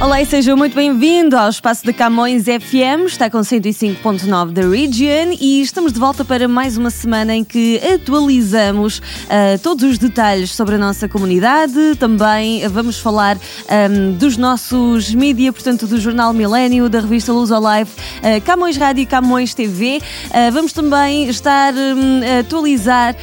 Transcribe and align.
Olá 0.00 0.22
e 0.22 0.26
seja 0.26 0.54
muito 0.54 0.76
bem-vindo 0.76 1.36
ao 1.36 1.50
espaço 1.50 1.84
da 1.84 1.92
Camões 1.92 2.44
FM, 2.44 3.06
está 3.06 3.28
com 3.28 3.40
105.9 3.40 4.52
da 4.52 4.62
Region 4.62 5.36
e 5.40 5.60
estamos 5.60 5.92
de 5.92 5.98
volta 5.98 6.24
para 6.24 6.46
mais 6.46 6.76
uma 6.76 6.88
semana 6.88 7.34
em 7.34 7.42
que 7.42 7.80
atualizamos 7.84 8.98
uh, 8.98 9.58
todos 9.60 9.82
os 9.82 9.98
detalhes 9.98 10.52
sobre 10.52 10.76
a 10.76 10.78
nossa 10.78 11.08
comunidade, 11.08 11.96
também 11.98 12.66
vamos 12.68 13.00
falar 13.00 13.36
um, 13.36 14.12
dos 14.12 14.36
nossos 14.36 15.12
mídia, 15.12 15.52
portanto 15.52 15.84
do 15.84 15.98
Jornal 15.98 16.32
Milênio, 16.32 16.88
da 16.88 17.00
revista 17.00 17.32
Luz 17.32 17.50
ao 17.50 17.60
Live, 17.60 17.90
uh, 17.90 18.40
Camões 18.42 18.76
Rádio 18.76 19.02
e 19.02 19.06
Camões 19.06 19.52
TV. 19.52 20.00
Uh, 20.26 20.52
vamos 20.52 20.72
também 20.72 21.28
estar 21.28 21.74
um, 21.74 22.20
a 22.22 22.38
atualizar 22.38 23.16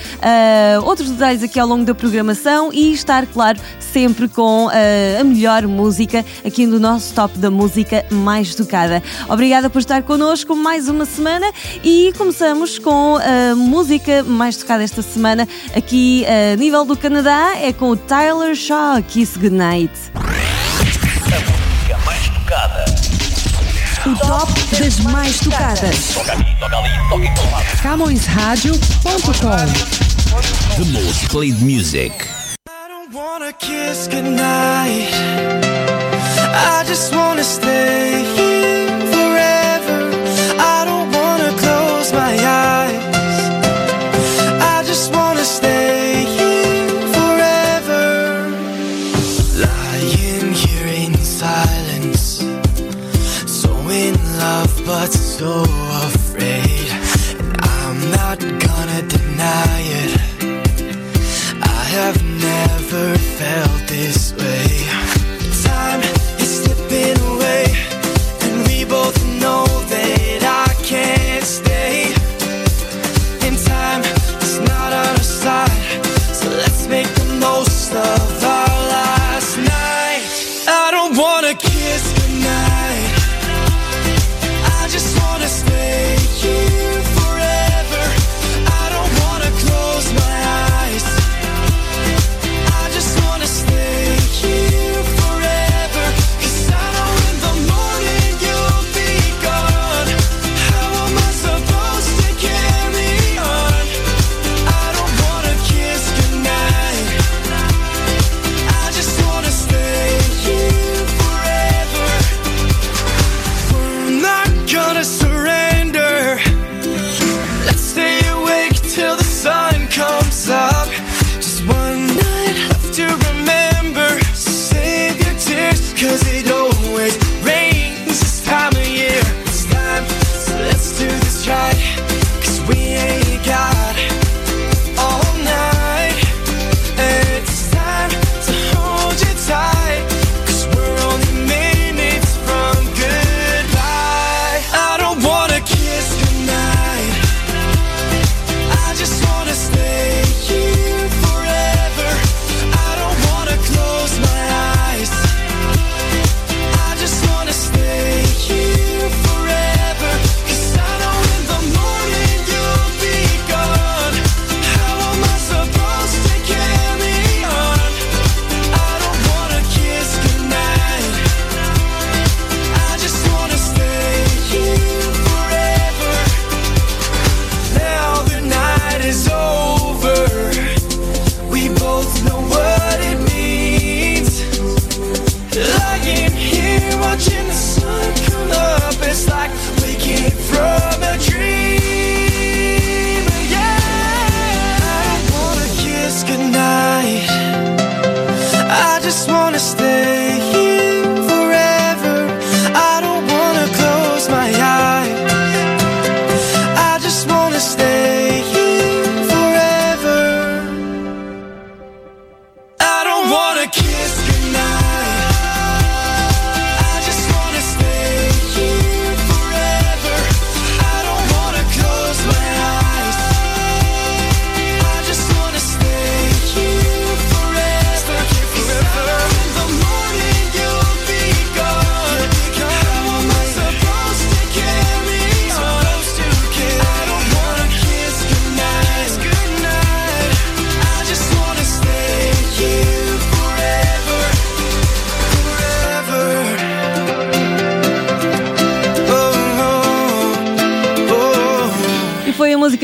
outros 0.83 1.09
detalhes 1.09 1.41
aqui 1.41 1.57
ao 1.57 1.67
longo 1.67 1.85
da 1.85 1.95
programação 1.95 2.69
e 2.73 2.91
estar, 2.91 3.25
claro, 3.27 3.59
sempre 3.80 4.27
com 4.27 4.67
a 4.69 5.23
melhor 5.23 5.66
música 5.67 6.25
aqui 6.44 6.64
do 6.69 6.79
nosso 6.79 7.13
top 7.13 7.37
da 7.37 7.51
música 7.51 8.05
mais 8.11 8.55
tocada. 8.55 9.01
Obrigada 9.29 9.69
por 9.69 9.79
estar 9.79 10.03
connosco 10.03 10.55
mais 10.55 10.88
uma 10.89 11.05
semana 11.05 11.45
e 11.83 12.13
começamos 12.17 12.79
com 12.79 13.17
a 13.17 13.55
música 13.55 14.23
mais 14.23 14.57
tocada 14.57 14.83
esta 14.83 15.01
semana 15.01 15.47
aqui 15.75 16.25
a 16.25 16.55
nível 16.55 16.85
do 16.85 16.95
Canadá 16.97 17.55
é 17.57 17.73
com 17.73 17.89
o 17.89 17.97
Tyler 17.97 18.55
Shaw, 18.55 19.02
Kiss 19.03 19.38
Goodnight. 19.39 19.91
A 20.16 21.39
música 21.39 21.97
mais 22.05 22.30
tocada. 22.30 22.85
O 24.05 24.16
top 24.16 24.53
das 24.79 25.00
mais 25.00 25.39
tocadas. 25.39 26.13
Toca 26.13 26.31
ali, 26.33 26.45
toca 26.59 26.77
ali, 26.77 26.89
toca 27.09 27.25
em 27.25 27.33
todo 27.33 27.52
lado. 27.52 27.66
CamõesRádio.com 27.81 30.75
The 30.77 30.85
most 30.91 31.29
played 31.29 31.59
music. 31.61 32.11
I 32.67 32.88
don't 32.88 33.11
wanna 33.13 33.52
kiss 33.53 34.07
goodnight. 34.07 35.75
I 36.58 36.86
just 36.88 37.14
wanna 37.14 37.44
stay 37.44 38.44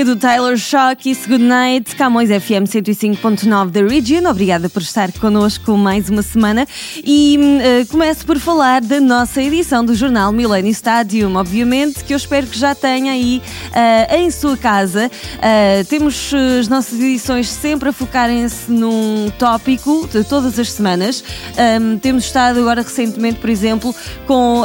música 0.01 0.05
do 0.05 0.15
Tyler 0.15 0.57
Shock, 0.57 1.03
Kiss 1.03 1.27
Goodnight, 1.27 1.95
Camões 1.95 2.29
FM 2.29 2.65
105.9 2.65 3.69
da 3.69 3.81
Region. 3.81 4.29
Obrigada 4.29 4.69
por 4.69 4.81
estar 4.81 5.11
connosco 5.13 5.77
mais 5.77 6.09
uma 6.09 6.21
semana. 6.21 6.67
E 7.03 7.37
uh, 7.37 7.87
começo 7.87 8.25
por 8.25 8.39
falar 8.39 8.81
da 8.81 8.99
nossa 8.99 9.41
edição 9.41 9.83
do 9.85 9.93
jornal 9.93 10.31
Millennium 10.31 10.71
Stadium, 10.71 11.35
obviamente, 11.35 12.03
que 12.03 12.13
eu 12.13 12.17
espero 12.17 12.47
que 12.47 12.57
já 12.57 12.73
tenha 12.73 13.11
aí 13.11 13.41
uh, 13.69 14.15
em 14.15 14.31
sua 14.31 14.57
casa. 14.57 15.09
Uh, 15.37 15.85
temos 15.85 16.31
as 16.59 16.67
nossas 16.67 16.99
edições 16.99 17.49
sempre 17.49 17.89
a 17.89 17.93
focarem-se 17.93 18.71
num 18.71 19.31
tópico 19.37 20.07
de 20.11 20.23
todas 20.23 20.57
as 20.57 20.71
semanas. 20.71 21.23
Um, 21.79 21.97
temos 21.97 22.25
estado 22.25 22.59
agora 22.59 22.81
recentemente, 22.81 23.39
por 23.39 23.49
exemplo, 23.49 23.93
com 24.25 24.63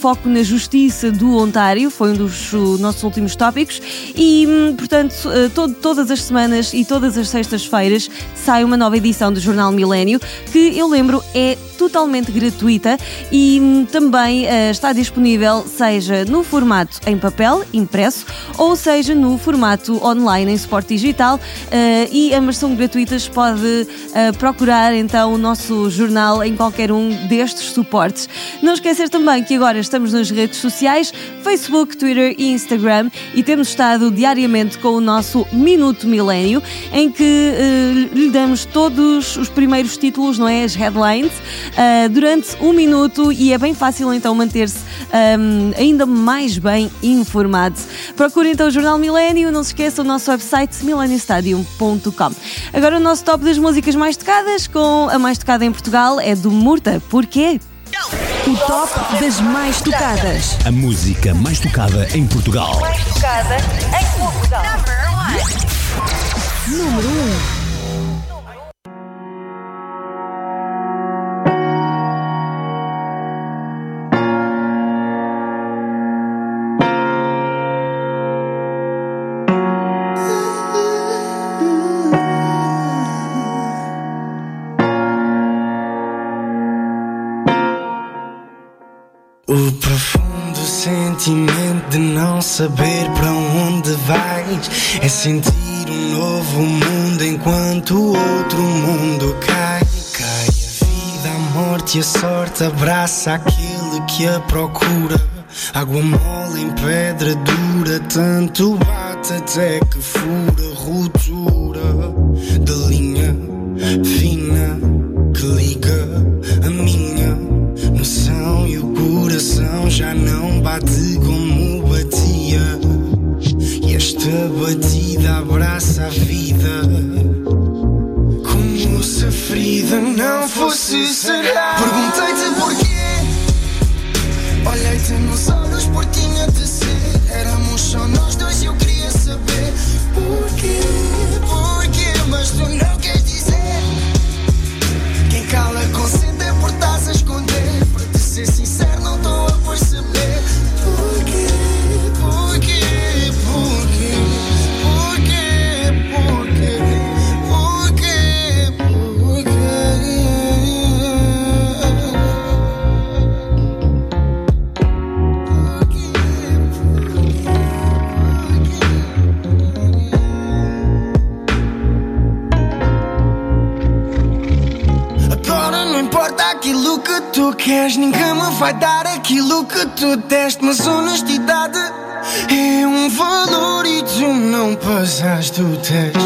foco 0.00 0.28
na 0.28 0.42
justiça 0.42 1.10
do 1.10 1.36
Ontário, 1.36 1.90
foi 1.90 2.12
um 2.12 2.14
dos 2.14 2.52
nossos 2.80 3.02
últimos 3.02 3.36
tópicos. 3.36 3.80
E, 4.14 4.46
hum, 4.48 4.71
portanto, 4.74 5.14
todo, 5.54 5.74
todas 5.74 6.10
as 6.10 6.22
semanas 6.22 6.72
e 6.72 6.84
todas 6.84 7.16
as 7.18 7.28
sextas-feiras 7.28 8.10
sai 8.34 8.64
uma 8.64 8.76
nova 8.76 8.96
edição 8.96 9.32
do 9.32 9.40
Jornal 9.40 9.72
Milênio, 9.72 10.20
que 10.50 10.76
eu 10.76 10.88
lembro 10.88 11.22
é 11.34 11.56
totalmente 11.82 12.30
gratuita 12.30 12.96
e 13.32 13.58
hum, 13.60 13.84
também 13.84 14.44
uh, 14.44 14.70
está 14.70 14.92
disponível 14.92 15.66
seja 15.66 16.24
no 16.24 16.44
formato 16.44 17.00
em 17.06 17.18
papel, 17.18 17.64
impresso, 17.72 18.24
ou 18.56 18.76
seja 18.76 19.16
no 19.16 19.36
formato 19.36 20.04
online 20.04 20.52
em 20.52 20.56
suporte 20.56 20.94
digital 20.94 21.36
uh, 21.36 22.08
e 22.12 22.32
ambas 22.34 22.56
são 22.56 22.74
gratuitas, 22.74 23.26
pode 23.26 23.86
procurar 24.38 24.94
então 24.94 25.32
o 25.32 25.38
nosso 25.38 25.90
jornal 25.90 26.44
em 26.44 26.54
qualquer 26.54 26.92
um 26.92 27.10
destes 27.26 27.70
suportes. 27.70 28.28
Não 28.62 28.74
esquecer 28.74 29.08
também 29.08 29.42
que 29.42 29.54
agora 29.54 29.78
estamos 29.78 30.12
nas 30.12 30.30
redes 30.30 30.58
sociais, 30.58 31.12
Facebook, 31.42 31.96
Twitter 31.96 32.34
e 32.38 32.52
Instagram 32.52 33.10
e 33.34 33.42
temos 33.42 33.68
estado 33.68 34.10
diariamente 34.10 34.61
com 34.78 34.88
o 34.88 35.00
nosso 35.00 35.46
Minuto 35.52 36.06
Milênio, 36.06 36.62
em 36.92 37.10
que 37.10 37.52
lhe 38.12 38.30
damos 38.30 38.64
todos 38.64 39.36
os 39.36 39.48
primeiros 39.48 39.96
títulos, 39.96 40.38
não 40.38 40.48
é? 40.48 40.64
As 40.64 40.74
headlines 40.74 41.32
uh, 41.32 42.08
durante 42.10 42.56
um 42.60 42.72
minuto 42.72 43.32
e 43.32 43.52
é 43.52 43.58
bem 43.58 43.74
fácil 43.74 44.12
então 44.14 44.34
manter-se 44.34 44.78
um, 45.38 45.72
ainda 45.76 46.06
mais 46.06 46.58
bem 46.58 46.90
informado. 47.02 47.78
Procure 48.16 48.50
então 48.50 48.68
o 48.68 48.70
Jornal 48.70 48.98
Milênio, 48.98 49.50
não 49.50 49.62
se 49.62 49.70
esqueça 49.70 50.02
o 50.02 50.04
nosso 50.04 50.30
website 50.30 50.84
mileniostadium.com. 50.84 52.32
Agora 52.72 52.96
o 52.96 53.00
nosso 53.00 53.24
top 53.24 53.44
das 53.44 53.58
músicas 53.58 53.94
mais 53.94 54.16
tocadas, 54.16 54.66
com 54.66 55.08
a 55.10 55.18
mais 55.18 55.38
tocada 55.38 55.64
em 55.64 55.72
Portugal 55.72 56.20
é 56.20 56.34
do 56.34 56.50
Murta. 56.50 57.02
Porquê? 57.08 57.60
O 58.46 58.56
top 58.66 59.20
das 59.20 59.38
mais 59.40 59.82
tocadas. 59.82 60.56
A 60.64 60.72
música 60.72 61.34
mais 61.34 61.60
tocada 61.60 62.08
em 62.14 62.26
Portugal. 62.26 62.80
Mais 62.80 63.04
tocada 63.04 63.56
em 63.58 64.18
Portugal. 64.18 64.64
Número 66.68 67.08
1. 67.08 67.51
Saber 92.62 93.10
para 93.16 93.32
onde 93.32 93.90
vais. 94.06 94.98
É 95.00 95.08
sentir 95.08 95.52
um 95.90 96.16
novo 96.16 96.60
mundo 96.60 97.24
enquanto 97.24 98.14
outro 98.14 98.58
mundo 98.58 99.36
cai. 99.40 99.82
Cai 100.12 100.46
a 100.46 100.84
vida, 100.84 101.28
a 101.28 101.38
morte 101.58 101.98
e 101.98 102.00
a 102.00 102.04
sorte. 102.04 102.62
Abraça 102.62 103.34
aquele 103.34 104.00
que 104.06 104.28
a 104.28 104.38
procura. 104.40 105.20
Água 105.74 106.02
mole 106.02 106.62
em 106.62 106.70
pedra 106.70 107.34
dura, 107.34 107.98
tanto 108.00 108.76
bate 108.76 109.32
até 109.32 109.80
que 109.80 110.00
fura. 110.00 110.74
Ruptura 110.76 111.82
de 112.60 112.72
linha 112.88 113.36
fina 114.04 114.31
vida. 126.12 126.82
Como 128.50 129.02
se 129.02 129.26
a 129.26 129.30
ferida 129.30 130.00
não 130.00 130.48
fosse 130.48 131.06
sarar. 131.06 131.81
Queres, 177.72 177.96
ninguém 177.96 178.34
me 178.34 178.50
vai 178.58 178.74
dar 178.74 179.06
aquilo 179.06 179.64
que 179.64 179.86
tu 179.96 180.16
deste. 180.16 180.62
Mas 180.62 180.86
honestidade 180.86 181.78
é 182.50 182.86
um 182.86 183.08
valor 183.08 183.86
e 183.86 184.02
tu 184.02 184.28
não 184.34 184.74
passaste 184.74 185.62
o 185.62 185.76
teste. 185.78 186.18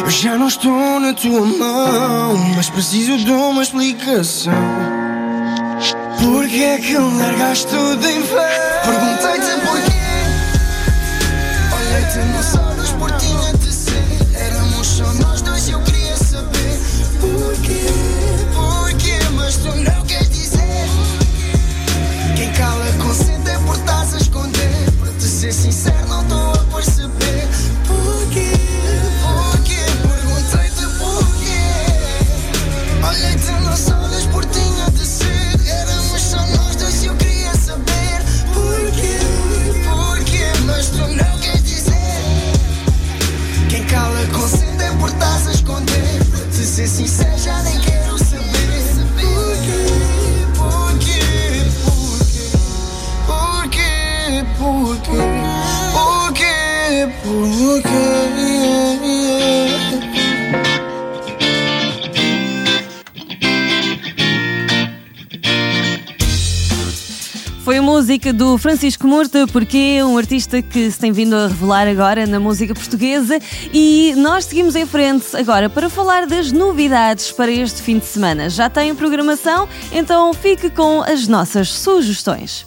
Eu 0.00 0.10
já 0.10 0.38
não 0.38 0.46
estou 0.46 1.00
na 1.00 1.12
tua 1.12 1.44
mão, 1.44 2.36
mas 2.54 2.70
preciso 2.70 3.18
de 3.18 3.30
uma 3.30 3.62
explicação. 3.62 4.52
Porquê 6.20 6.62
é 6.62 6.78
que 6.78 6.96
largaste 6.96 7.66
tudo 7.66 8.08
em 8.08 8.20
vez? 8.20 8.58
Perguntei-te 8.84 9.66
porquê. 9.66 9.97
Foi 67.68 67.80
música 67.80 68.32
do 68.32 68.56
Francisco 68.56 69.06
Murta, 69.06 69.46
porque 69.46 69.98
é 69.98 70.04
um 70.04 70.16
artista 70.16 70.62
que 70.62 70.90
se 70.90 70.98
tem 70.98 71.12
vindo 71.12 71.36
a 71.36 71.48
revelar 71.48 71.86
agora 71.86 72.26
na 72.26 72.40
música 72.40 72.74
portuguesa. 72.74 73.38
E 73.74 74.14
nós 74.16 74.46
seguimos 74.46 74.74
em 74.74 74.86
frente 74.86 75.36
agora 75.36 75.68
para 75.68 75.90
falar 75.90 76.26
das 76.26 76.50
novidades 76.50 77.30
para 77.30 77.52
este 77.52 77.82
fim 77.82 77.98
de 77.98 78.06
semana. 78.06 78.48
Já 78.48 78.70
tem 78.70 78.94
programação? 78.94 79.68
Então 79.92 80.32
fique 80.32 80.70
com 80.70 81.02
as 81.02 81.28
nossas 81.28 81.68
sugestões. 81.68 82.66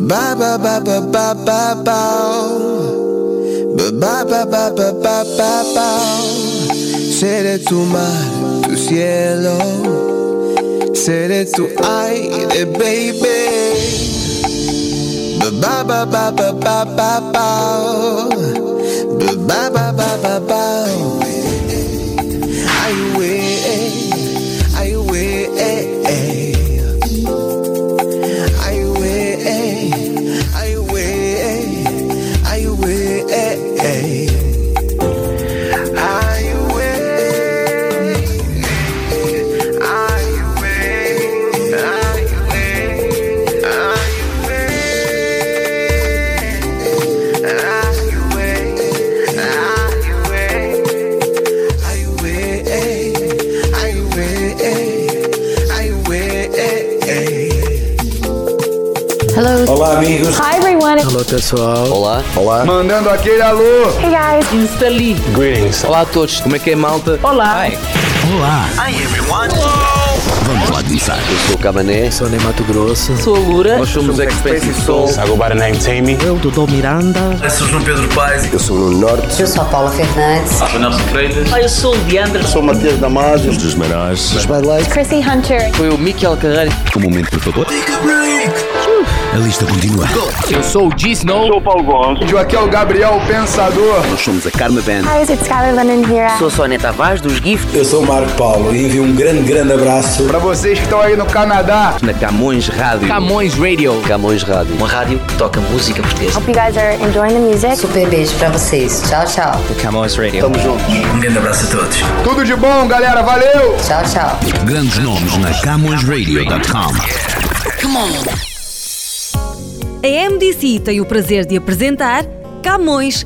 Ba 0.07 0.33
ba 0.39 0.55
ba 0.57 0.79
ba 0.79 0.97
ba 1.01 1.33
ba 1.35 1.35
ba 1.45 1.61
ba. 1.85 2.01
Ba 3.99 4.23
ba 4.23 4.41
ba 4.47 4.63
ba 4.77 4.87
ba 5.03 5.17
ba 5.37 5.51
ba. 5.75 5.89
Seré 7.17 7.59
tu 7.59 7.83
mar, 7.93 8.23
tu 8.63 8.77
cielo, 8.77 9.57
seré 10.93 11.43
tu 11.45 11.67
aire, 11.83 12.65
baby. 12.79 13.41
Ba 15.61 15.83
ba 15.83 15.83
ba 15.83 15.99
ba 16.05 16.25
ba 16.31 16.49
ba 16.55 16.77
ba 16.97 17.11
ba. 17.33 17.49
Ba 19.47 19.61
Ba 19.67 20.11
ba 20.23 20.39
ba 20.49 20.76
pessoal. 61.47 61.89
Olá. 61.89 62.23
Olá. 62.35 62.65
Mandando 62.65 63.09
aquele 63.09 63.41
alô. 63.41 63.89
Hey, 64.01 64.09
guys. 64.09 64.53
Insta 64.53 64.89
Lee. 64.89 65.13
Greetings. 65.33 65.83
Olá 65.85 66.01
a 66.01 66.05
todos. 66.05 66.41
Como 66.41 66.55
é 66.55 66.59
que 66.59 66.71
é, 66.71 66.75
malta? 66.75 67.17
Olá. 67.23 67.65
Hi. 67.65 67.77
Olá. 68.35 68.65
Hi 68.75 69.01
everyone. 69.01 69.53
Vamos 70.43 70.69
lá 70.69 70.83
começar. 70.83 71.17
Eu 71.17 71.37
sou 71.47 71.55
o 71.55 71.57
Cabané. 71.57 72.11
Sou 72.11 72.27
de 72.27 72.37
Mato 72.39 72.63
Grosso. 72.65 73.15
Sou 73.17 73.35
a 73.35 73.39
Lura. 73.39 73.77
Nós 73.77 73.89
somos 73.89 74.19
Expensive 74.19 74.73
Soul. 74.81 75.09
I 75.09 75.27
go 75.27 75.37
by 75.37 75.47
the 75.47 75.55
name 75.55 75.77
Tammy. 75.77 76.17
Eu, 76.25 76.35
Dodô 76.35 76.67
Miranda. 76.67 77.19
Eu 77.41 77.49
sou 77.49 77.67
João 77.67 77.81
Pedro 77.81 78.07
Paes. 78.09 78.51
Eu 78.51 78.59
sou 78.59 78.77
no 78.77 78.97
Norte. 78.97 79.39
Eu 79.39 79.47
sou 79.47 79.61
a 79.61 79.65
Paula 79.65 79.91
Fernandes. 79.91 80.51
Sou 80.51 80.79
Nelson 80.79 80.99
Freitas. 80.99 81.51
Eu 81.57 81.69
sou 81.69 81.95
o 81.95 82.07
Leandro. 82.09 82.45
Sou 82.45 82.61
Matias 82.61 82.99
Damasio. 82.99 83.51
Os 83.51 83.57
dos 83.57 83.75
Menores. 83.75 84.33
Os 84.33 84.45
Bad 84.45 84.67
Light. 84.67 84.89
Chrissy 84.89 85.23
Hunter. 85.25 85.71
Foi 85.75 85.89
o 85.89 85.97
Miquel 85.97 86.35
Carreiro. 86.35 86.73
Um 86.97 86.99
momento, 86.99 87.29
por 87.29 87.39
favor. 87.39 87.67
A 87.67 88.66
lista 89.39 89.65
continua. 89.65 90.05
Eu 90.49 90.63
sou 90.63 90.87
o 90.87 90.91
G 90.97 91.09
Snow. 91.09 91.47
Sou 91.47 91.57
o 91.57 91.61
Paulo 91.61 91.83
Gonçalves. 91.83 92.33
Aqui 92.35 92.55
é 92.55 92.59
o 92.59 92.67
Gabriel 92.67 93.21
Pensador. 93.27 94.05
Nós 94.09 94.21
somos 94.21 94.45
a 94.47 94.51
Karma 94.51 94.81
Band. 94.81 95.01
Hi, 95.01 95.21
it's 95.21 95.41
Skylar 95.41 95.75
Lennon 95.75 96.03
here. 96.09 96.29
Sou 96.37 96.49
Sônia 96.49 96.79
Tavares 96.79 97.21
dos 97.21 97.37
Gift. 97.37 97.75
Eu 97.75 97.85
sou 97.85 98.03
o 98.03 98.07
Marco 98.07 98.31
Paulo 98.33 98.75
e 98.75 98.85
envio 98.85 99.03
um 99.03 99.13
grande, 99.13 99.43
grande 99.43 99.73
abraço 99.73 100.23
Para 100.25 100.39
vocês 100.39 100.77
que 100.77 100.83
estão 100.85 101.01
aí 101.01 101.15
no 101.15 101.25
Canadá. 101.25 101.95
Na 102.01 102.13
Camões 102.13 102.67
Rádio. 102.67 103.07
Camões 103.07 103.53
Radio. 103.55 104.01
Camões 104.07 104.43
Rádio. 104.43 104.75
Uma 104.75 104.87
rádio 104.87 105.19
que 105.19 105.35
toca 105.35 105.59
música 105.61 106.01
portuguesa. 106.01 106.37
Hope 106.37 106.51
you 106.51 106.55
guys 106.55 106.77
are 106.77 106.95
enjoying 107.03 107.33
the 107.33 107.39
music. 107.39 107.77
Super 107.77 108.07
beijo 108.09 108.33
pra 108.35 108.49
vocês. 108.49 109.03
Tchau, 109.07 109.25
tchau. 109.25 109.61
Camões 109.81 110.15
Radio. 110.15 110.41
Tamo 110.41 110.59
juntos. 110.59 110.85
Um 111.13 111.19
grande 111.19 111.37
abraço 111.37 111.67
a 111.67 111.79
todos. 111.79 111.97
Tudo 112.23 112.45
de 112.45 112.55
bom, 112.55 112.87
galera. 112.87 113.21
Valeu. 113.21 113.75
Tchau, 113.85 114.03
tchau. 114.03 114.39
Grandes 114.63 114.97
nomes 114.99 115.37
na 115.37 115.51
CamõesRadio.com. 115.61 118.47
A 120.03 120.29
MDC 120.29 120.81
tem 120.83 121.01
o 121.01 121.05
prazer 121.05 121.45
de 121.45 121.57
apresentar 121.57 122.23
Camões 122.61 123.25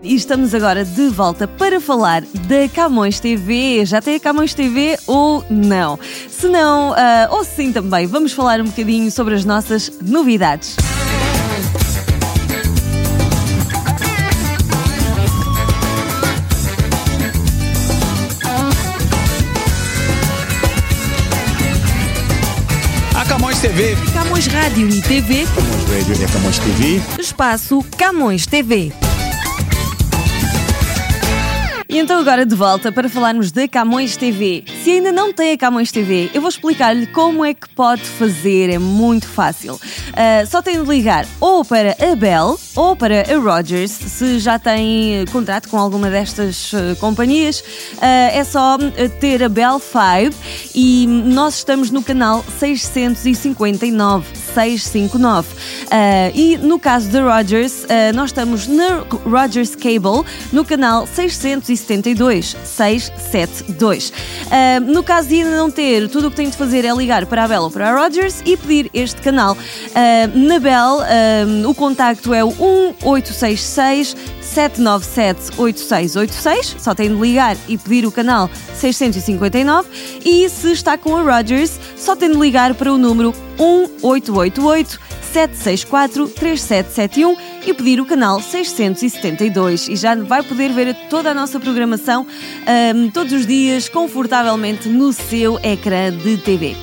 E 0.00 0.14
estamos 0.14 0.54
agora 0.54 0.84
de 0.84 1.08
volta 1.08 1.48
para 1.48 1.80
falar 1.80 2.22
da 2.22 2.68
Camões 2.72 3.18
TV. 3.18 3.84
Já 3.84 4.00
tem 4.00 4.14
a 4.14 4.20
Camões 4.20 4.54
TV 4.54 4.96
ou 5.08 5.44
não? 5.50 5.98
Se 6.28 6.48
não, 6.48 6.94
ah, 6.96 7.28
ou 7.32 7.44
sim 7.44 7.72
também, 7.72 8.06
vamos 8.06 8.32
falar 8.32 8.60
um 8.60 8.66
bocadinho 8.66 9.10
sobre 9.10 9.34
as 9.34 9.44
nossas 9.44 9.90
novidades. 10.00 10.76
A 23.16 23.24
Camões 23.24 23.58
TV. 23.58 23.96
Camões 24.14 24.46
Rádio 24.46 24.88
e 24.88 25.02
TV, 25.02 25.44
Camões 25.56 26.06
Radio 26.06 26.24
e 26.24 26.32
Camões 26.32 26.58
TV. 26.60 27.02
espaço 27.18 27.84
Camões 27.96 28.46
TV. 28.46 28.92
Então 32.00 32.20
agora 32.20 32.46
de 32.46 32.54
volta 32.54 32.92
para 32.92 33.08
falarmos 33.08 33.50
da 33.50 33.66
Camões 33.66 34.16
TV. 34.16 34.62
Se 34.88 34.92
ainda 34.92 35.12
não 35.12 35.34
tem 35.34 35.52
a 35.52 35.58
Camões 35.58 35.92
TV, 35.92 36.30
eu 36.32 36.40
vou 36.40 36.48
explicar-lhe 36.48 37.06
como 37.08 37.44
é 37.44 37.52
que 37.52 37.68
pode 37.68 38.00
fazer, 38.00 38.70
é 38.70 38.78
muito 38.78 39.28
fácil. 39.28 39.78
Ah, 40.14 40.46
só 40.46 40.62
tem 40.62 40.82
de 40.82 40.88
ligar 40.88 41.26
ou 41.38 41.62
para 41.62 41.94
a 42.00 42.16
Bell 42.16 42.58
ou 42.74 42.96
para 42.96 43.20
a 43.20 43.36
Rogers, 43.38 43.90
se 43.90 44.38
já 44.38 44.58
tem 44.58 45.26
contrato 45.30 45.68
com 45.68 45.76
alguma 45.76 46.08
destas 46.08 46.72
eh, 46.72 46.94
companhias, 46.98 47.62
ah, 48.00 48.30
é 48.32 48.42
só 48.44 48.78
ter 49.20 49.42
a 49.44 49.48
Bell 49.50 49.78
5 49.78 50.34
e 50.74 51.06
nós 51.06 51.56
estamos 51.56 51.90
no 51.90 52.02
canal 52.02 52.42
659. 52.58 54.26
659. 54.54 55.48
Ah, 55.90 56.30
e 56.34 56.56
no 56.56 56.78
caso 56.78 57.10
da 57.10 57.36
Rogers, 57.36 57.86
nós 58.14 58.30
estamos 58.30 58.66
na 58.66 59.04
Rogers 59.26 59.76
Cable 59.76 60.24
no 60.50 60.64
canal 60.64 61.06
672. 61.06 62.56
672. 62.64 64.12
No 64.80 65.02
caso 65.02 65.28
de 65.28 65.36
ainda 65.36 65.56
não 65.56 65.70
ter, 65.70 66.08
tudo 66.08 66.28
o 66.28 66.30
que 66.30 66.36
tem 66.36 66.48
de 66.48 66.56
fazer 66.56 66.84
é 66.84 66.92
ligar 66.92 67.26
para 67.26 67.44
a 67.44 67.48
Bell 67.48 67.62
ou 67.62 67.70
para 67.70 67.90
a 67.90 67.98
Rogers 67.98 68.42
e 68.44 68.56
pedir 68.56 68.90
este 68.92 69.20
canal. 69.20 69.56
Ah, 69.94 70.28
na 70.34 70.58
Bell, 70.58 71.00
o 71.68 71.74
contacto 71.74 72.32
é 72.32 72.44
o 72.44 72.48
1866 72.48 74.16
797 74.40 75.58
8686, 75.58 76.76
só 76.78 76.94
tem 76.94 77.14
de 77.14 77.20
ligar 77.20 77.56
e 77.68 77.76
pedir 77.76 78.06
o 78.06 78.12
canal 78.12 78.50
659 78.74 79.88
e 80.24 80.48
se 80.48 80.72
está 80.72 80.96
com 80.96 81.16
a 81.16 81.22
Rogers, 81.22 81.78
só 81.96 82.16
tem 82.16 82.30
de 82.30 82.38
ligar 82.38 82.74
para 82.74 82.92
o 82.92 82.98
número 82.98 83.34
1888 83.58 84.98
764 85.32 86.28
3771 86.28 87.36
e 87.66 87.74
pedir 87.74 88.00
o 88.00 88.06
canal 88.06 88.40
672 88.40 89.88
e 89.88 89.96
já 89.96 90.14
vai 90.14 90.42
poder 90.42 90.72
ver 90.72 90.94
toda 91.10 91.30
a 91.30 91.34
nossa 91.34 91.60
programação 91.60 92.26
ahm, 92.66 93.10
todos 93.10 93.32
os 93.32 93.46
dias 93.46 93.88
confortavelmente 93.88 94.67
no 94.88 95.12
seu 95.12 95.58
ecrã 95.62 96.12
de 96.12 96.36
TV. 96.36 96.76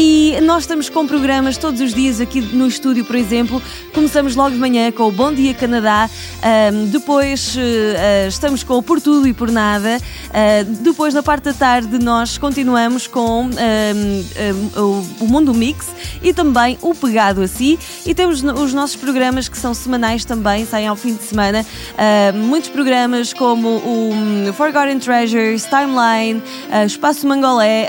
E 0.00 0.40
nós 0.42 0.62
estamos 0.62 0.88
com 0.88 1.04
programas 1.08 1.56
todos 1.56 1.80
os 1.80 1.92
dias 1.92 2.20
aqui 2.20 2.40
no 2.40 2.68
estúdio, 2.68 3.04
por 3.04 3.16
exemplo. 3.16 3.60
Começamos 3.92 4.36
logo 4.36 4.50
de 4.50 4.56
manhã 4.56 4.92
com 4.92 5.02
o 5.02 5.10
Bom 5.10 5.32
Dia 5.32 5.52
Canadá, 5.52 6.08
ahm, 6.40 6.84
depois 6.86 7.56
eh, 7.58 8.28
estamos 8.28 8.62
com 8.62 8.74
o 8.74 8.82
Por 8.82 9.00
Tudo 9.00 9.26
e 9.26 9.32
Por 9.32 9.50
Nada, 9.50 9.98
ah, 10.32 10.64
depois 10.82 11.12
na 11.12 11.20
parte 11.20 11.46
da 11.46 11.52
tarde 11.52 11.98
nós 11.98 12.38
continuamos 12.38 13.08
com 13.08 13.46
ahm, 13.46 14.22
ahm, 14.76 15.20
o, 15.20 15.26
Mundo 15.26 15.52
Mix 15.52 15.88
e 16.22 16.32
também 16.32 16.78
o 16.80 16.94
Pegado 16.94 17.42
a 17.42 17.48
Si. 17.48 17.76
E 18.06 18.14
temos 18.14 18.44
os 18.44 18.72
nossos 18.72 18.94
programas 18.94 19.48
que 19.48 19.58
são 19.58 19.74
semanais 19.74 20.24
também, 20.24 20.64
saem 20.64 20.86
ao 20.86 20.94
fim 20.94 21.14
de 21.16 21.24
semana. 21.24 21.66
Ah, 21.96 22.32
muitos 22.32 22.70
programas 22.70 23.32
como 23.32 23.68
o 23.68 24.12
hum, 24.12 24.52
Forgotten 24.52 25.00
Treasures, 25.00 25.64
Timeline, 25.64 26.40
ah, 26.70 26.84
Espaço 26.84 27.26
Mangolé, 27.26 27.88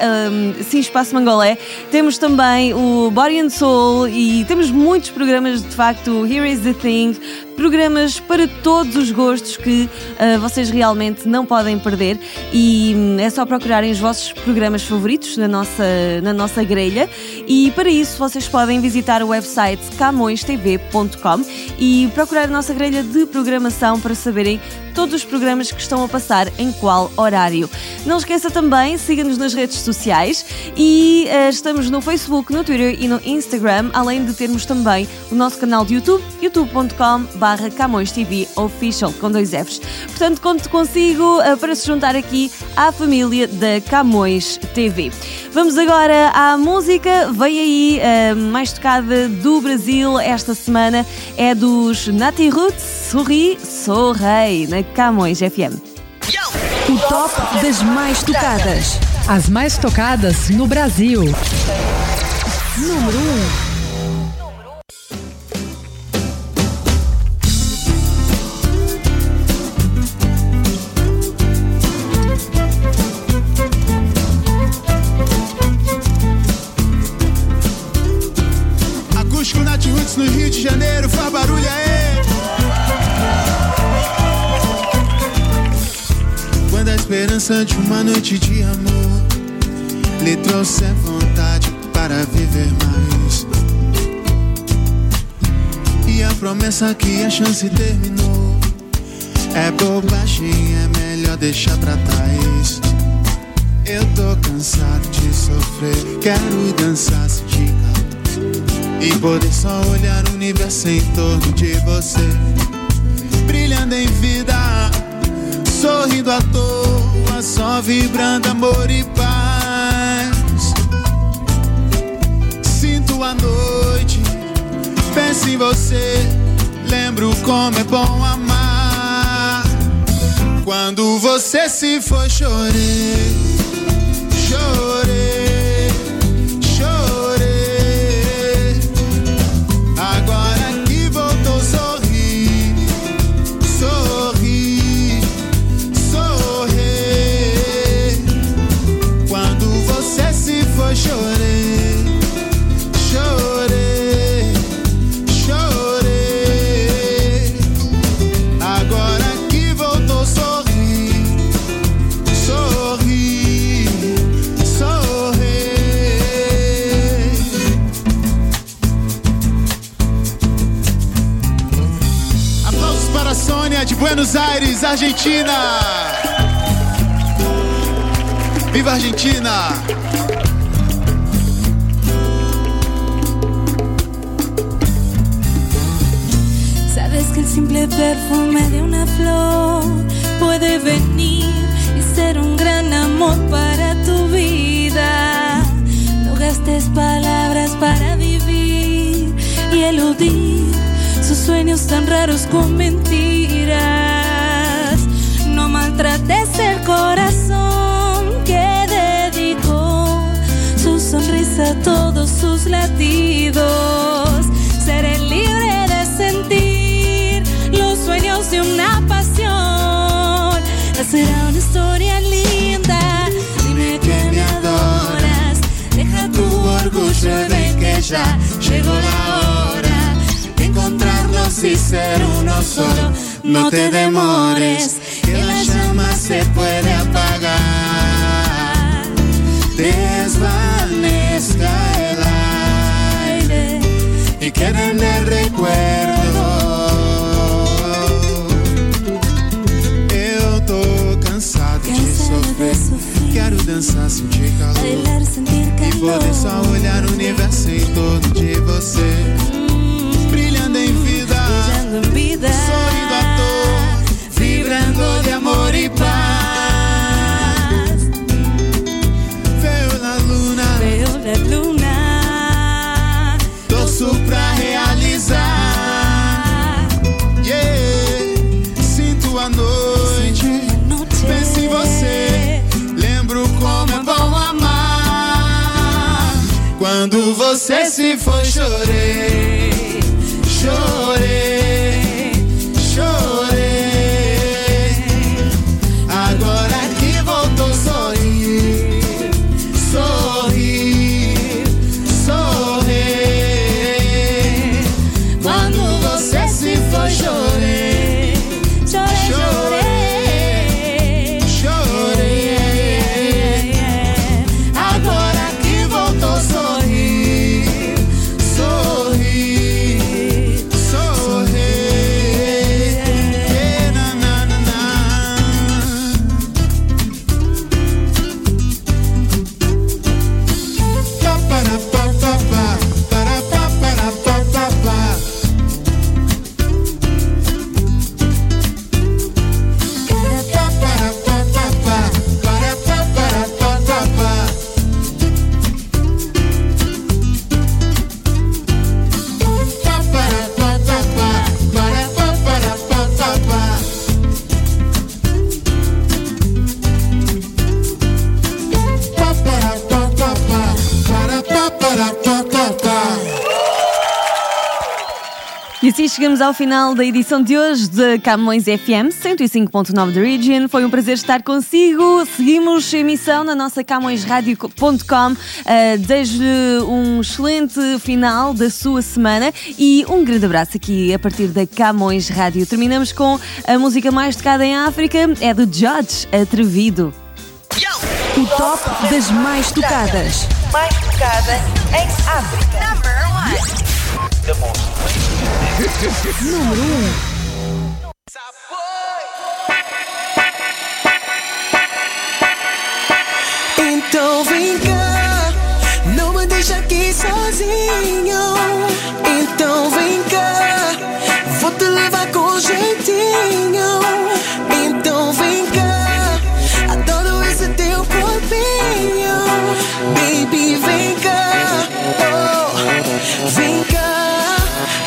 sim, 0.67 0.79
Espaço 0.79 1.13
Mangolé. 1.13 1.55
Temos 1.91 1.98
também 2.17 2.73
o 2.73 3.11
Body 3.11 3.39
and 3.39 3.49
Soul 3.49 4.07
e 4.07 4.45
temos 4.45 4.71
muitos 4.71 5.09
programas, 5.09 5.61
de 5.61 5.75
facto, 5.75 6.25
Here 6.25 6.49
is 6.49 6.61
the 6.61 6.73
Thing, 6.73 7.13
programas 7.59 8.21
para 8.21 8.47
todos 8.47 8.95
os 8.95 9.11
gostos 9.11 9.57
que 9.57 9.89
ah, 10.17 10.37
vocês 10.37 10.69
realmente 10.69 11.27
não 11.27 11.45
podem 11.45 11.77
perder 11.77 12.17
e 12.53 12.93
hum, 12.95 13.17
é 13.19 13.29
só 13.29 13.45
procurarem 13.45 13.91
os 13.91 13.99
vossos 13.99 14.31
programas 14.31 14.81
favoritos 14.81 15.35
na 15.35 15.45
nossa, 15.45 15.83
na 16.23 16.31
nossa 16.31 16.63
grelha 16.63 17.09
e 17.45 17.69
para 17.71 17.89
isso 17.89 18.17
vocês 18.17 18.47
podem 18.47 18.79
visitar 18.79 19.21
o 19.21 19.27
website 19.27 19.81
camõestv.com 19.97 21.43
e 21.77 22.09
procurar 22.15 22.43
a 22.43 22.47
nossa 22.47 22.73
grelha 22.73 23.03
de 23.03 23.25
programação 23.25 23.99
para 23.99 24.15
saberem 24.15 24.61
todos 24.99 25.15
os 25.15 25.23
programas 25.23 25.71
que 25.71 25.81
estão 25.81 26.03
a 26.03 26.07
passar 26.07 26.47
em 26.57 26.71
qual 26.73 27.11
horário. 27.15 27.69
Não 28.05 28.17
esqueça 28.17 28.49
também, 28.49 28.97
siga-nos 28.97 29.37
nas 29.37 29.53
redes 29.53 29.77
sociais 29.77 30.45
e 30.75 31.25
eh, 31.29 31.49
estamos 31.49 31.89
no 31.89 32.01
Facebook, 32.01 32.51
no 32.51 32.63
Twitter 32.63 32.97
e 32.99 33.07
no 33.07 33.19
Instagram, 33.25 33.91
além 33.93 34.25
de 34.25 34.33
termos 34.33 34.65
também 34.65 35.07
o 35.31 35.35
nosso 35.35 35.57
canal 35.57 35.85
de 35.85 35.95
YouTube, 35.95 36.23
youtube.com 36.41 37.23
barra 37.49 37.71
Camões 37.71 38.11
TV 38.11 38.47
Official, 38.55 39.11
com 39.13 39.31
dois 39.31 39.49
Fs. 39.49 39.81
Portanto, 40.05 40.39
conto 40.39 40.69
consigo 40.69 41.39
uh, 41.39 41.57
para 41.57 41.73
se 41.73 41.87
juntar 41.87 42.15
aqui 42.15 42.51
à 42.75 42.91
família 42.91 43.47
da 43.47 43.81
Camões 43.89 44.59
TV. 44.75 45.11
Vamos 45.51 45.75
agora 45.75 46.29
à 46.29 46.55
música. 46.59 47.31
Vem 47.31 47.59
aí 47.59 48.01
a 48.01 48.35
mais 48.35 48.71
tocada 48.71 49.27
do 49.27 49.61
Brasil 49.61 50.19
esta 50.19 50.53
semana. 50.53 51.03
É 51.37 51.55
dos 51.55 52.07
Nati 52.07 52.49
Roots, 52.49 52.83
Sorri, 53.09 53.57
Sou 53.63 54.11
Rei, 54.11 54.67
na 54.67 54.83
Camões 54.83 55.39
FM. 55.39 55.73
O 56.87 56.99
top 57.07 57.63
das 57.63 57.81
mais 57.81 58.21
tocadas. 58.21 58.99
As 59.27 59.49
mais 59.49 59.75
tocadas 59.75 60.49
no 60.49 60.67
Brasil. 60.67 61.23
Número 62.77 63.17
1. 63.65 63.68
Quando 86.79 86.91
a 86.91 86.95
esperança 86.95 87.65
de 87.65 87.75
uma 87.75 88.05
noite 88.05 88.39
de 88.39 88.63
amor 88.63 89.21
lhe 90.23 90.37
trouxe 90.37 90.85
vontade 91.03 91.69
para 91.91 92.23
viver 92.23 92.71
mais. 92.79 93.45
E 96.07 96.23
a 96.23 96.33
promessa 96.35 96.95
que 96.95 97.21
a 97.25 97.29
chance 97.29 97.69
terminou 97.69 98.57
é 99.53 99.69
bobagem, 99.71 100.53
é 100.77 100.97
melhor 100.97 101.35
deixar 101.35 101.77
pra 101.79 101.97
trás. 101.97 102.79
Eu 103.85 104.05
tô 104.15 104.49
cansado 104.49 105.05
de 105.09 105.35
sofrer, 105.35 106.19
quero 106.21 106.73
dançar, 106.81 107.29
sentir 107.29 107.73
calor 107.83 109.01
e 109.01 109.13
poder 109.19 109.51
só 109.51 109.81
olhar 109.91 110.25
o 110.29 110.33
universo 110.35 110.87
em 110.87 111.01
torno 111.13 111.51
de 111.51 111.73
você, 111.79 112.25
brilhando 113.45 113.95
em 113.95 114.07
vida, 114.21 114.55
sorrindo 115.79 116.29
à 116.29 116.41
toa, 116.41 117.41
só 117.41 117.81
vibrando 117.81 118.49
amor 118.49 118.91
e 118.91 119.03
paz. 119.15 120.73
Sinto 122.61 123.23
a 123.23 123.33
noite, 123.33 124.19
penso 125.13 125.49
em 125.49 125.57
você, 125.57 126.27
lembro 126.89 127.33
como 127.43 127.79
é 127.79 127.83
bom 127.85 128.23
amar. 128.25 129.63
Quando 130.65 131.17
você 131.19 131.69
se 131.69 132.01
foi, 132.01 132.29
chorei, 132.29 133.58
Argentina. 174.91 175.79
Viva 178.73 178.93
Argentina! 178.93 179.69
Sabes 186.91 187.25
que 187.33 187.41
el 187.41 187.45
simple 187.45 187.87
perfume 187.87 188.67
de 188.71 188.81
una 188.81 189.05
flor 189.05 189.83
puede 190.39 190.79
venir 190.79 191.45
y 191.95 192.15
ser 192.15 192.39
un 192.39 192.57
gran 192.57 192.91
amor 192.91 193.37
para 193.51 193.93
tu 194.05 194.27
vida. 194.29 195.61
No 196.25 196.33
gastes 196.33 196.85
palabras 196.95 197.77
para 197.79 198.15
vivir 198.15 199.35
y 199.71 199.83
eludir 199.83 200.73
sus 201.21 201.37
sueños 201.37 201.85
tan 201.85 202.07
raros 202.07 202.47
con 202.47 202.75
mentiras. 202.75 204.08
Latidos. 212.89 214.45
Seré 214.83 215.17
libre 215.19 215.87
de 215.87 216.05
sentir 216.17 217.43
los 217.71 217.99
sueños 217.99 218.49
de 218.51 218.61
una 218.61 219.01
pasión. 219.07 220.61
Será 221.09 221.47
una 221.49 221.57
historia 221.57 222.19
linda. 222.21 223.29
Dime 223.67 223.99
que 223.99 224.31
me 224.31 224.41
adoras. 224.41 225.59
Deja 225.95 226.29
tu 226.31 226.43
orgullo 226.43 227.45
y 227.45 227.49
ven 227.49 227.79
que 227.79 228.01
ya 228.01 228.37
llegó 228.59 228.93
la 228.93 229.71
hora 229.71 230.15
de 230.55 230.65
encontrarnos 230.65 231.63
y 231.63 231.75
ser 231.75 232.21
uno 232.39 232.61
solo. 232.61 233.11
No 233.43 233.69
te 233.69 233.89
demores, 233.89 234.97
que 235.23 235.33
la 235.43 235.63
llama 235.63 236.11
se 236.13 236.43
puede 236.53 236.88
en 244.61 244.99
el 244.99 245.25
recuerdo. 245.25 246.39
Eu 250.11 250.61
tô 250.61 251.17
cansado 251.25 251.81
de 251.83 252.11
sofrer. 252.11 252.75
Quero 253.31 253.55
dançar, 253.63 254.09
sentir 254.09 254.51
calor. 254.57 254.73
Bailar, 254.75 255.25
sentir 255.25 255.73
E 255.81 255.99
poder 255.99 256.33
só 256.33 256.61
olhar 256.71 257.05
o 257.05 257.13
universo 257.13 257.69
em 257.69 257.85
torno 257.93 258.33
de 258.33 258.59
você. 258.61 259.38
Você 287.59 287.85
se 287.85 288.17
foi, 288.17 288.45
chorei. 288.45 289.99
Chorei. 290.47 291.18
Chegamos 366.09 366.41
ao 366.41 366.53
final 366.53 366.95
da 366.95 367.05
edição 367.05 367.41
de 367.41 367.57
hoje 367.57 367.87
de 367.87 368.17
Camões 368.19 368.63
FM 368.63 369.13
105.9 369.13 370.11
da 370.11 370.21
Region. 370.21 370.67
Foi 370.67 370.83
um 370.83 370.89
prazer 370.89 371.13
estar 371.13 371.43
consigo. 371.43 372.25
Seguimos 372.35 372.91
a 372.93 372.97
emissão 372.97 373.43
na 373.43 373.53
nossa 373.53 373.83
camõesradio.com. 373.83 375.31
Uh, 375.31 375.97
Desejo-lhe 375.99 376.83
um 376.87 377.21
excelente 377.21 377.99
final 377.99 378.53
da 378.53 378.69
sua 378.69 379.01
semana 379.03 379.53
e 379.77 380.03
um 380.09 380.23
grande 380.23 380.45
abraço 380.45 380.77
aqui 380.77 381.13
a 381.13 381.19
partir 381.19 381.47
da 381.47 381.67
Camões 381.67 382.27
Rádio. 382.27 382.65
Terminamos 382.65 383.11
com 383.11 383.39
a 383.67 383.77
música 383.77 384.11
mais 384.11 384.35
tocada 384.35 384.65
em 384.65 384.75
África, 384.75 385.19
é 385.39 385.53
do 385.53 385.63
Judge 385.63 386.27
Atrevido. 386.31 387.13
O 388.35 388.45
top 388.57 389.11
das 389.11 389.29
mais 389.29 389.71
tocadas. 389.71 390.47
Mais 390.71 390.95
tocada 390.95 391.53
em 391.93 392.07
África. 392.27 392.95
Number 392.95 393.13
one. 394.87 394.98
Número 395.79 396.81
1. 396.81 397.39
Então 403.81 404.43
vem 404.43 404.77
cá, 404.79 405.53
não 406.17 406.33
me 406.33 406.45
deixa 406.47 406.75
aqui 406.75 407.13
sozinho. 407.13 408.35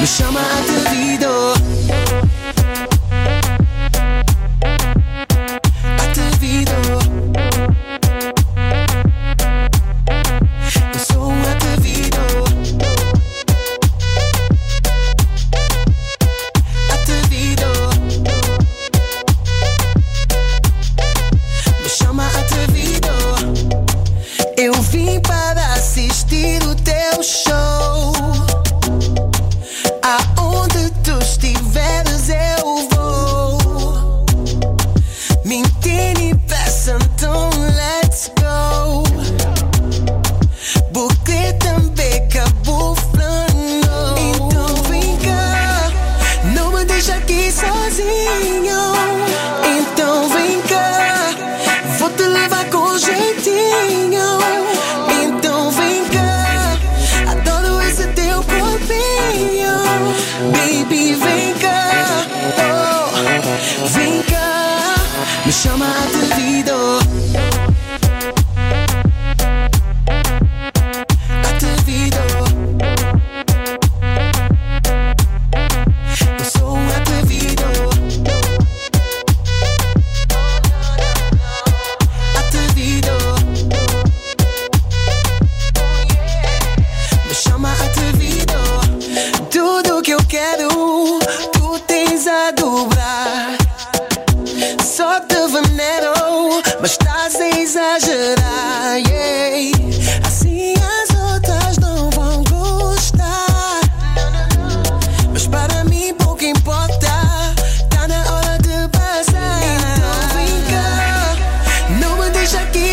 Me 0.03 0.09
chama 0.09 0.41
atrevido. 0.59 1.52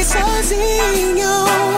Sozinho. 0.10 1.69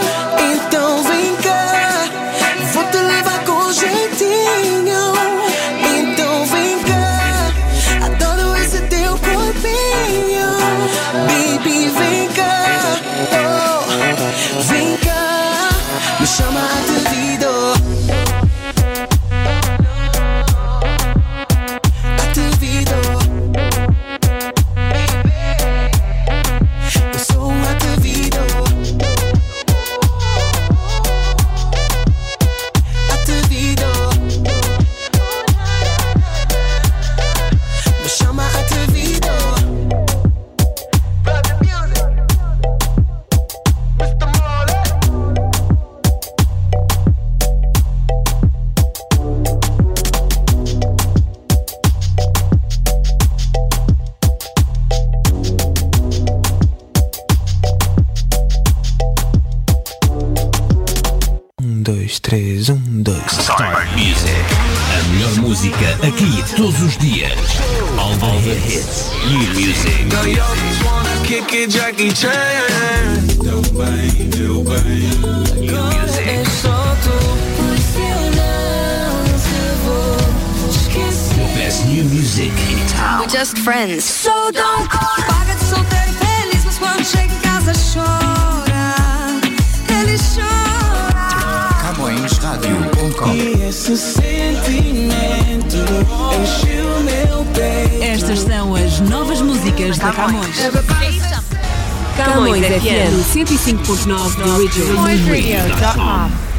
3, 62.32 62.70
1, 62.70 63.04
2. 63.04 63.14
Start 63.28 63.90
Music. 63.98 64.32
A 64.96 65.04
melhor 65.10 65.36
música 65.42 65.76
aqui 66.02 66.42
todos 66.56 66.80
os 66.80 66.98
dias. 66.98 67.38
All 68.00 68.16
the 68.16 68.56
hits. 68.56 69.12
New 69.28 69.50
music. 69.54 70.06
Now 70.06 70.24
you 70.24 70.42
always 70.42 70.82
wanna 70.82 71.10
kick 71.26 71.54
it, 71.54 71.72
Jackie 71.72 72.14
Chan. 72.14 72.32
Deu 73.44 73.62
bem, 73.74 74.30
deu 74.30 74.64
bem. 74.64 75.10
New 75.60 75.76
music. 75.76 76.30
É 76.30 76.46
só 76.62 76.96
tu, 77.04 77.12
pois 77.58 77.96
eu 77.98 78.22
não 78.40 79.26
te 79.36 79.60
vou 79.84 80.70
esquecer. 80.70 81.58
Best 81.58 81.84
new 81.88 82.06
music 82.06 82.54
in 82.72 82.80
town. 82.96 83.20
We're 83.20 83.28
just 83.28 83.58
friends. 83.58 84.06
So 84.06 84.32
don't 84.54 84.88
call. 84.90 85.26
Paga 85.28 85.54
de 85.54 85.66
solteiro 85.66 86.14
feliz, 86.14 86.64
mas 86.64 86.78
quando 86.78 87.04
chega 87.04 87.34
em 87.34 87.40
casa 87.40 87.74
chora. 87.94 88.96
Ele 89.90 90.18
chora. 90.18 91.11
CamõesRádio.com 91.92 93.34
E 93.34 93.64
esse 93.68 93.98
sentimento 93.98 95.76
encheu 96.42 97.02
meu 97.02 97.46
peito. 97.54 98.02
Estas 98.04 98.40
são 98.40 98.76
as 98.76 99.02
novas 99.02 99.42
músicas 99.42 99.98
da 99.98 100.14
Camões. 100.14 100.58
Camões 102.16 102.66
FM 102.66 103.34
105.9 103.34 104.38
da 104.38 104.58
Region. 104.58 104.96
CamõesRadio.com 104.96 106.51